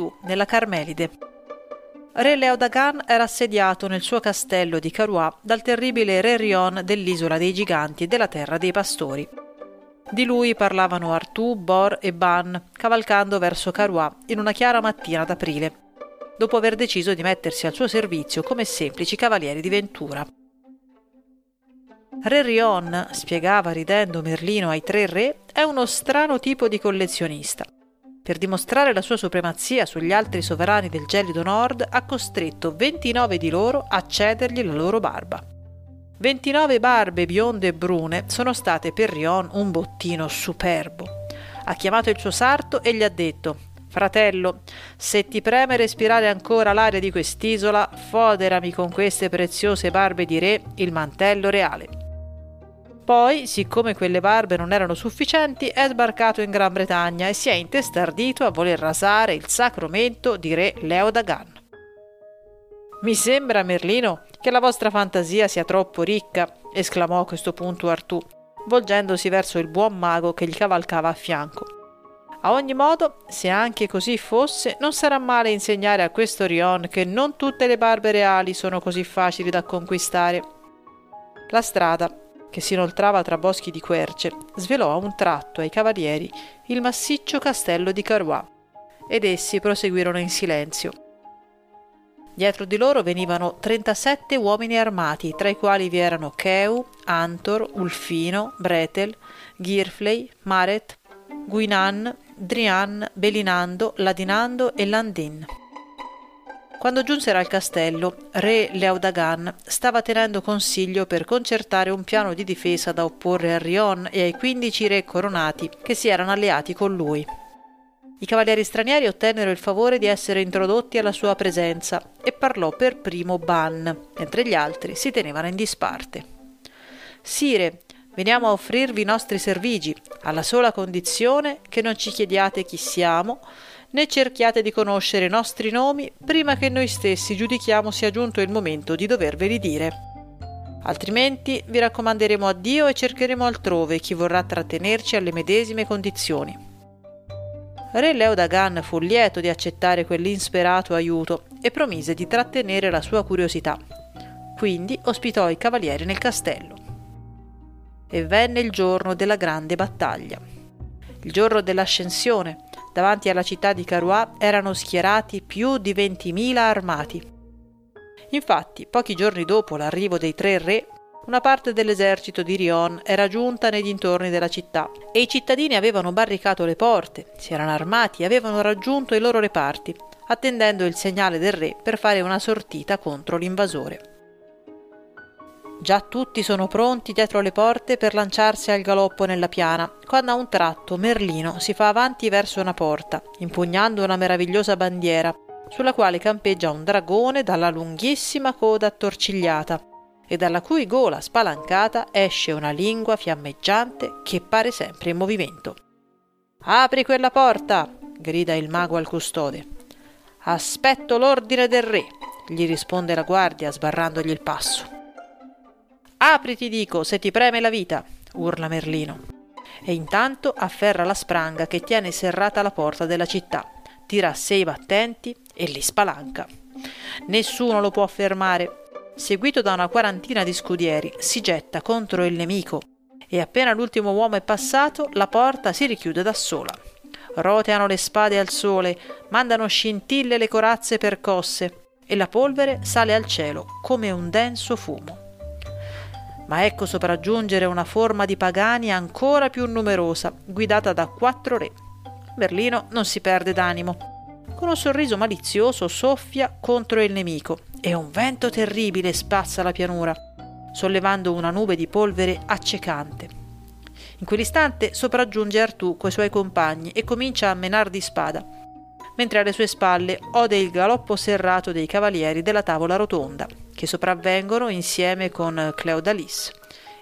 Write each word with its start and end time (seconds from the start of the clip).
Artù 0.00 0.12
nella 0.22 0.46
Carmelide. 0.46 1.10
Re 2.12 2.36
Leodagan 2.36 3.02
era 3.06 3.24
assediato 3.24 3.86
nel 3.86 4.00
suo 4.00 4.18
castello 4.18 4.78
di 4.78 4.90
Carois 4.90 5.34
dal 5.42 5.62
terribile 5.62 6.20
Re 6.20 6.36
Rion 6.36 6.80
dell'isola 6.84 7.38
dei 7.38 7.52
giganti 7.52 8.04
e 8.04 8.06
della 8.06 8.26
terra 8.26 8.58
dei 8.58 8.72
pastori. 8.72 9.28
Di 10.10 10.24
lui 10.24 10.56
parlavano 10.56 11.12
Artù, 11.12 11.54
Bor 11.54 11.98
e 12.00 12.12
Ban, 12.12 12.70
cavalcando 12.72 13.38
verso 13.38 13.70
Carois 13.70 14.10
in 14.26 14.38
una 14.40 14.52
chiara 14.52 14.80
mattina 14.80 15.24
d'aprile, 15.24 15.72
dopo 16.36 16.56
aver 16.56 16.74
deciso 16.74 17.14
di 17.14 17.22
mettersi 17.22 17.66
al 17.66 17.74
suo 17.74 17.86
servizio 17.86 18.42
come 18.42 18.64
semplici 18.64 19.14
cavalieri 19.14 19.60
di 19.60 19.68
ventura. 19.68 20.26
Re 22.22 22.42
Rion, 22.42 23.08
spiegava 23.12 23.70
ridendo 23.70 24.20
Merlino 24.20 24.68
ai 24.68 24.82
tre 24.82 25.06
re, 25.06 25.42
è 25.52 25.62
uno 25.62 25.86
strano 25.86 26.40
tipo 26.40 26.66
di 26.66 26.80
collezionista. 26.80 27.64
Per 28.30 28.38
dimostrare 28.38 28.92
la 28.92 29.02
sua 29.02 29.16
supremazia 29.16 29.84
sugli 29.86 30.12
altri 30.12 30.40
sovrani 30.40 30.88
del 30.88 31.04
gelido 31.04 31.42
nord, 31.42 31.84
ha 31.90 32.04
costretto 32.04 32.76
29 32.76 33.38
di 33.38 33.50
loro 33.50 33.84
a 33.88 34.06
cedergli 34.06 34.62
la 34.62 34.72
loro 34.72 35.00
barba. 35.00 35.44
29 36.18 36.78
barbe 36.78 37.26
bionde 37.26 37.66
e 37.66 37.72
brune 37.72 38.26
sono 38.28 38.52
state 38.52 38.92
per 38.92 39.10
Rion 39.10 39.48
un 39.54 39.72
bottino 39.72 40.28
superbo. 40.28 41.26
Ha 41.64 41.74
chiamato 41.74 42.08
il 42.10 42.20
suo 42.20 42.30
sarto 42.30 42.84
e 42.84 42.94
gli 42.94 43.02
ha 43.02 43.08
detto: 43.08 43.56
Fratello, 43.88 44.60
se 44.96 45.26
ti 45.26 45.42
preme 45.42 45.76
respirare 45.76 46.28
ancora 46.28 46.72
l'aria 46.72 47.00
di 47.00 47.10
quest'isola, 47.10 47.90
foderami 48.10 48.70
con 48.70 48.92
queste 48.92 49.28
preziose 49.28 49.90
barbe 49.90 50.24
di 50.24 50.38
re 50.38 50.62
il 50.76 50.92
mantello 50.92 51.50
reale. 51.50 51.99
Poi, 53.10 53.48
siccome 53.48 53.96
quelle 53.96 54.20
barbe 54.20 54.56
non 54.56 54.72
erano 54.72 54.94
sufficienti, 54.94 55.66
è 55.66 55.88
sbarcato 55.88 56.42
in 56.42 56.50
Gran 56.52 56.72
Bretagna 56.72 57.26
e 57.26 57.32
si 57.32 57.48
è 57.48 57.54
intestardito 57.54 58.44
a 58.44 58.52
voler 58.52 58.78
rasare 58.78 59.34
il 59.34 59.48
sacro 59.48 59.88
mento 59.88 60.36
di 60.36 60.54
re 60.54 60.74
Leodagan. 60.78 61.52
Mi 63.02 63.16
sembra, 63.16 63.64
Merlino, 63.64 64.22
che 64.40 64.52
la 64.52 64.60
vostra 64.60 64.90
fantasia 64.90 65.48
sia 65.48 65.64
troppo 65.64 66.04
ricca, 66.04 66.54
esclamò 66.72 67.18
a 67.18 67.26
questo 67.26 67.52
punto 67.52 67.88
Artù, 67.88 68.20
volgendosi 68.68 69.28
verso 69.28 69.58
il 69.58 69.66
buon 69.66 69.98
mago 69.98 70.32
che 70.32 70.46
gli 70.46 70.54
cavalcava 70.54 71.08
a 71.08 71.14
fianco. 71.14 71.66
A 72.42 72.52
ogni 72.52 72.74
modo, 72.74 73.24
se 73.26 73.48
anche 73.48 73.88
così 73.88 74.18
fosse, 74.18 74.76
non 74.78 74.92
sarà 74.92 75.18
male 75.18 75.50
insegnare 75.50 76.04
a 76.04 76.10
questo 76.10 76.46
Rion 76.46 76.86
che 76.88 77.04
non 77.04 77.34
tutte 77.34 77.66
le 77.66 77.76
barbe 77.76 78.12
reali 78.12 78.54
sono 78.54 78.78
così 78.78 79.02
facili 79.02 79.50
da 79.50 79.64
conquistare. 79.64 80.40
La 81.48 81.60
strada, 81.60 82.19
che 82.50 82.60
si 82.60 82.74
inoltrava 82.74 83.22
tra 83.22 83.38
boschi 83.38 83.70
di 83.70 83.80
querce, 83.80 84.30
svelò 84.56 84.92
a 84.92 84.96
un 84.96 85.14
tratto 85.16 85.60
ai 85.60 85.70
cavalieri 85.70 86.30
il 86.66 86.80
massiccio 86.80 87.38
castello 87.38 87.92
di 87.92 88.02
Carois, 88.02 88.44
ed 89.08 89.24
essi 89.24 89.60
proseguirono 89.60 90.18
in 90.18 90.28
silenzio. 90.28 90.90
Dietro 92.34 92.64
di 92.64 92.76
loro 92.76 93.02
venivano 93.02 93.58
37 93.58 94.36
uomini 94.36 94.78
armati, 94.78 95.34
tra 95.36 95.48
i 95.48 95.56
quali 95.56 95.88
vi 95.88 95.98
erano 95.98 96.30
Cheu, 96.30 96.86
Antor, 97.04 97.68
Ulfino, 97.74 98.54
Bretel, 98.56 99.14
Girfley, 99.56 100.30
Maret, 100.44 100.98
Guinan, 101.46 102.16
Drian, 102.34 103.06
Belinando, 103.12 103.94
Ladinando 103.96 104.74
e 104.74 104.86
Landin. 104.86 105.44
Quando 106.80 107.02
giunsero 107.02 107.38
al 107.38 107.46
castello, 107.46 108.30
re 108.32 108.70
Leodagan 108.72 109.54
stava 109.62 110.00
tenendo 110.00 110.40
consiglio 110.40 111.04
per 111.04 111.26
concertare 111.26 111.90
un 111.90 112.04
piano 112.04 112.32
di 112.32 112.42
difesa 112.42 112.90
da 112.92 113.04
opporre 113.04 113.52
a 113.52 113.58
Rion 113.58 114.08
e 114.10 114.22
ai 114.22 114.32
15 114.32 114.86
re 114.86 115.04
coronati 115.04 115.68
che 115.82 115.92
si 115.92 116.08
erano 116.08 116.30
alleati 116.30 116.72
con 116.72 116.96
lui. 116.96 117.22
I 118.20 118.24
cavalieri 118.24 118.64
stranieri 118.64 119.06
ottennero 119.06 119.50
il 119.50 119.58
favore 119.58 119.98
di 119.98 120.06
essere 120.06 120.40
introdotti 120.40 120.96
alla 120.96 121.12
sua 121.12 121.34
presenza 121.34 122.12
e 122.24 122.32
parlò 122.32 122.70
per 122.70 122.96
primo 122.96 123.36
Ban, 123.36 124.06
mentre 124.16 124.48
gli 124.48 124.54
altri 124.54 124.96
si 124.96 125.10
tenevano 125.10 125.48
in 125.48 125.56
disparte. 125.56 126.24
Sire, 127.20 127.82
veniamo 128.14 128.46
a 128.48 128.52
offrirvi 128.52 129.02
i 129.02 129.04
nostri 129.04 129.36
servigi, 129.36 129.94
alla 130.22 130.42
sola 130.42 130.72
condizione 130.72 131.58
che 131.68 131.82
non 131.82 131.94
ci 131.98 132.10
chiediate 132.10 132.64
chi 132.64 132.78
siamo, 132.78 133.40
né 133.92 134.06
cerchiate 134.06 134.62
di 134.62 134.70
conoscere 134.70 135.26
i 135.26 135.30
nostri 135.30 135.70
nomi 135.70 136.10
prima 136.24 136.56
che 136.56 136.68
noi 136.68 136.86
stessi 136.86 137.36
giudichiamo 137.36 137.90
sia 137.90 138.10
giunto 138.10 138.40
il 138.40 138.50
momento 138.50 138.94
di 138.94 139.06
doverveli 139.06 139.58
dire. 139.58 140.08
Altrimenti 140.82 141.62
vi 141.66 141.78
raccomanderemo 141.78 142.46
a 142.46 142.52
Dio 142.52 142.86
e 142.86 142.94
cercheremo 142.94 143.44
altrove 143.44 143.98
chi 143.98 144.14
vorrà 144.14 144.42
trattenerci 144.42 145.16
alle 145.16 145.32
medesime 145.32 145.86
condizioni. 145.86 146.68
Re 147.92 148.12
Leodagan 148.12 148.80
fu 148.82 149.00
lieto 149.00 149.40
di 149.40 149.48
accettare 149.48 150.06
quell'insperato 150.06 150.94
aiuto 150.94 151.44
e 151.60 151.70
promise 151.72 152.14
di 152.14 152.26
trattenere 152.28 152.88
la 152.88 153.02
sua 153.02 153.24
curiosità. 153.24 153.76
Quindi 154.56 154.98
ospitò 155.04 155.50
i 155.50 155.58
cavalieri 155.58 156.04
nel 156.04 156.18
castello. 156.18 156.76
E 158.08 158.24
venne 158.24 158.60
il 158.60 158.70
giorno 158.70 159.14
della 159.14 159.36
grande 159.36 159.74
battaglia. 159.74 160.38
Il 161.22 161.32
giorno 161.32 161.60
dell'ascensione, 161.60 162.68
davanti 162.92 163.28
alla 163.28 163.42
città 163.42 163.72
di 163.72 163.84
Carois 163.84 164.28
erano 164.38 164.72
schierati 164.72 165.42
più 165.42 165.78
di 165.78 165.92
20.000 165.92 166.56
armati. 166.56 167.22
Infatti, 168.30 168.86
pochi 168.86 169.14
giorni 169.14 169.44
dopo 169.44 169.76
l'arrivo 169.76 170.18
dei 170.18 170.34
tre 170.34 170.58
re, 170.58 170.86
una 171.26 171.40
parte 171.40 171.72
dell'esercito 171.72 172.42
di 172.42 172.56
Rion 172.56 173.00
era 173.04 173.28
giunta 173.28 173.68
nei 173.68 173.82
dintorni 173.82 174.30
della 174.30 174.48
città 174.48 174.90
e 175.12 175.20
i 175.20 175.28
cittadini 175.28 175.76
avevano 175.76 176.12
barricato 176.12 176.64
le 176.64 176.76
porte, 176.76 177.32
si 177.36 177.52
erano 177.52 177.70
armati 177.70 178.22
e 178.22 178.24
avevano 178.24 178.62
raggiunto 178.62 179.14
i 179.14 179.20
loro 179.20 179.38
reparti, 179.38 179.94
attendendo 180.28 180.84
il 180.84 180.94
segnale 180.94 181.38
del 181.38 181.52
re 181.52 181.76
per 181.82 181.98
fare 181.98 182.20
una 182.20 182.38
sortita 182.38 182.98
contro 182.98 183.36
l'invasore. 183.36 184.09
Già 185.82 186.00
tutti 186.00 186.42
sono 186.42 186.66
pronti 186.66 187.14
dietro 187.14 187.40
le 187.40 187.52
porte 187.52 187.96
per 187.96 188.12
lanciarsi 188.12 188.70
al 188.70 188.82
galoppo 188.82 189.24
nella 189.24 189.48
piana, 189.48 189.90
quando 190.06 190.30
a 190.30 190.34
un 190.34 190.50
tratto 190.50 190.98
Merlino 190.98 191.58
si 191.58 191.72
fa 191.72 191.88
avanti 191.88 192.28
verso 192.28 192.60
una 192.60 192.74
porta, 192.74 193.22
impugnando 193.38 194.04
una 194.04 194.16
meravigliosa 194.16 194.76
bandiera, 194.76 195.34
sulla 195.70 195.94
quale 195.94 196.18
campeggia 196.18 196.70
un 196.70 196.84
dragone 196.84 197.42
dalla 197.42 197.70
lunghissima 197.70 198.52
coda 198.52 198.88
attorcigliata 198.88 199.82
e 200.28 200.36
dalla 200.36 200.60
cui 200.60 200.86
gola 200.86 201.22
spalancata 201.22 202.08
esce 202.12 202.52
una 202.52 202.70
lingua 202.72 203.16
fiammeggiante 203.16 204.20
che 204.22 204.42
pare 204.42 204.70
sempre 204.70 205.10
in 205.10 205.16
movimento. 205.16 205.76
Apri 206.62 207.04
quella 207.04 207.30
porta! 207.30 207.88
grida 208.18 208.52
il 208.52 208.68
mago 208.68 208.98
al 208.98 209.08
custode. 209.08 209.66
Aspetto 210.40 211.16
l'ordine 211.16 211.68
del 211.68 211.82
re, 211.82 212.04
gli 212.48 212.66
risponde 212.66 213.14
la 213.14 213.22
guardia 213.22 213.72
sbarrandogli 213.72 214.28
il 214.28 214.42
passo. 214.42 214.99
Apri, 216.22 216.54
ti 216.54 216.68
dico, 216.68 217.02
se 217.02 217.18
ti 217.18 217.30
preme 217.30 217.60
la 217.60 217.70
vita, 217.70 218.04
urla 218.34 218.68
Merlino. 218.68 219.20
E 219.82 219.94
intanto 219.94 220.52
afferra 220.54 221.02
la 221.02 221.14
spranga 221.14 221.66
che 221.66 221.80
tiene 221.80 222.10
serrata 222.10 222.60
la 222.60 222.70
porta 222.70 223.06
della 223.06 223.24
città, 223.24 223.66
tira 224.06 224.34
sei 224.34 224.64
battenti 224.64 225.34
e 225.54 225.64
li 225.64 225.80
spalanca. 225.80 226.46
Nessuno 227.28 227.80
lo 227.80 227.90
può 227.90 228.06
fermare, 228.06 228.84
seguito 229.16 229.62
da 229.62 229.72
una 229.72 229.88
quarantina 229.88 230.44
di 230.44 230.52
scudieri, 230.52 231.10
si 231.18 231.40
getta 231.40 231.80
contro 231.80 232.26
il 232.26 232.34
nemico 232.34 232.82
e 233.26 233.40
appena 233.40 233.72
l'ultimo 233.72 234.12
uomo 234.12 234.36
è 234.36 234.42
passato, 234.42 235.08
la 235.12 235.26
porta 235.26 235.72
si 235.72 235.86
richiude 235.86 236.22
da 236.22 236.34
sola. 236.34 236.74
Roteano 237.36 237.86
le 237.86 237.96
spade 237.96 238.38
al 238.38 238.50
sole, 238.50 238.98
mandano 239.30 239.66
scintille 239.66 240.36
le 240.36 240.48
corazze 240.48 240.98
percosse 240.98 241.92
e 242.04 242.14
la 242.14 242.28
polvere 242.28 242.80
sale 242.82 243.14
al 243.14 243.24
cielo 243.24 243.64
come 243.80 244.10
un 244.10 244.28
denso 244.28 244.76
fumo. 244.76 245.19
Ma 246.50 246.64
ecco 246.64 246.84
sopraggiungere 246.84 247.64
una 247.64 247.84
forma 247.84 248.24
di 248.24 248.36
pagani 248.36 248.92
ancora 248.92 249.50
più 249.50 249.66
numerosa, 249.66 250.32
guidata 250.44 250.92
da 250.92 251.06
quattro 251.06 251.56
re. 251.56 251.70
Berlino 252.34 252.88
non 252.90 253.04
si 253.04 253.20
perde 253.20 253.52
d'animo. 253.52 253.96
Con 254.56 254.68
un 254.68 254.76
sorriso 254.76 255.16
malizioso 255.16 255.86
soffia 255.86 256.52
contro 256.60 257.00
il 257.00 257.12
nemico 257.12 257.60
e 257.80 257.94
un 257.94 258.10
vento 258.10 258.50
terribile 258.50 259.12
spazza 259.12 259.62
la 259.62 259.70
pianura, 259.70 260.12
sollevando 260.72 261.32
una 261.32 261.52
nube 261.52 261.76
di 261.76 261.86
polvere 261.86 262.40
accecante. 262.44 263.28
In 264.18 264.26
quell'istante 264.26 264.92
sopraggiunge 264.92 265.60
Artù 265.60 265.96
coi 265.96 266.10
suoi 266.10 266.30
compagni 266.30 266.90
e 266.90 267.04
comincia 267.04 267.50
a 267.50 267.54
menar 267.54 267.90
di 267.90 268.00
spada, 268.00 268.44
mentre 269.14 269.38
alle 269.38 269.52
sue 269.52 269.68
spalle 269.68 270.18
ode 270.32 270.56
il 270.56 270.70
galoppo 270.70 271.14
serrato 271.14 271.70
dei 271.70 271.86
cavalieri 271.86 272.42
della 272.42 272.64
tavola 272.64 272.96
rotonda, 272.96 273.46
che 273.80 273.86
sopravvengono 273.86 274.68
insieme 274.68 275.30
con 275.30 275.72
Cleodalis, 275.74 276.52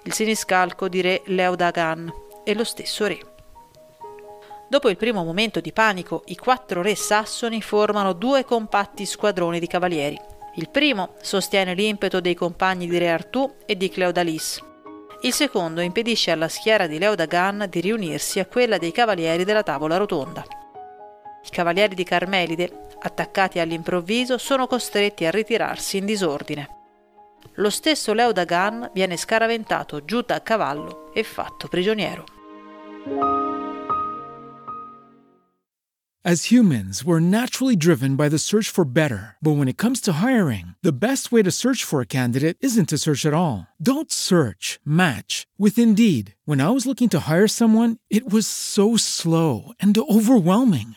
il 0.04 0.12
siniscalco 0.12 0.88
di 0.88 1.00
re 1.00 1.22
Leodagan 1.24 2.08
e 2.44 2.54
lo 2.54 2.62
stesso 2.62 3.04
re. 3.08 3.18
Dopo 4.68 4.88
il 4.88 4.96
primo 4.96 5.24
momento 5.24 5.58
di 5.58 5.72
panico, 5.72 6.22
i 6.26 6.36
quattro 6.36 6.80
re 6.80 6.94
sassoni 6.94 7.60
formano 7.62 8.12
due 8.12 8.44
compatti 8.44 9.06
squadroni 9.06 9.58
di 9.58 9.66
cavalieri. 9.66 10.16
Il 10.54 10.70
primo 10.70 11.14
sostiene 11.20 11.74
l'impeto 11.74 12.20
dei 12.20 12.36
compagni 12.36 12.86
di 12.86 12.96
re 12.96 13.10
Artù 13.10 13.56
e 13.66 13.76
di 13.76 13.88
Cleodalis, 13.88 14.62
il 15.22 15.32
secondo 15.32 15.80
impedisce 15.80 16.30
alla 16.30 16.46
schiera 16.46 16.86
di 16.86 16.96
Leodagan 16.96 17.66
di 17.68 17.80
riunirsi 17.80 18.38
a 18.38 18.46
quella 18.46 18.78
dei 18.78 18.92
cavalieri 18.92 19.42
della 19.42 19.64
tavola 19.64 19.96
rotonda. 19.96 20.46
I 21.44 21.50
cavalieri 21.50 21.96
di 21.96 22.04
Carmelide, 22.04 22.86
attaccati 23.00 23.58
all'improvviso, 23.58 24.38
sono 24.38 24.66
costretti 24.66 25.24
a 25.24 25.30
ritirarsi 25.30 25.96
in 25.96 26.06
disordine. 26.06 26.68
Lo 27.54 27.70
stesso 27.70 28.12
Leodagan 28.12 28.90
viene 28.92 29.16
scaraventato 29.16 30.04
giù 30.04 30.22
da 30.22 30.42
cavallo 30.42 31.10
e 31.12 31.22
fatto 31.22 31.68
prigioniero. 31.68 32.24
As 36.24 36.50
humans, 36.50 37.04
we're 37.04 37.20
naturally 37.20 37.74
driven 37.74 38.14
by 38.14 38.28
the 38.28 38.38
search 38.38 38.68
for 38.68 38.84
better. 38.84 39.36
But 39.40 39.56
when 39.56 39.68
it 39.68 39.78
comes 39.78 39.98
to 40.02 40.20
hiring, 40.20 40.74
the 40.82 40.92
best 40.92 41.32
way 41.32 41.42
to 41.42 41.50
search 41.50 41.84
for 41.84 42.02
a 42.02 42.06
candidate 42.06 42.58
isn't 42.60 42.90
to 42.90 42.98
search 42.98 43.24
at 43.24 43.32
all. 43.32 43.68
Don't 43.80 44.12
search, 44.12 44.78
match 44.84 45.46
with 45.56 45.78
Indeed. 45.78 46.34
When 46.44 46.60
I 46.60 46.68
was 46.68 46.86
looking 46.86 47.08
to 47.10 47.20
hire 47.20 47.48
someone, 47.48 47.96
it 48.10 48.30
was 48.30 48.46
so 48.46 48.96
slow 48.96 49.72
and 49.80 49.96
overwhelming. 49.96 50.96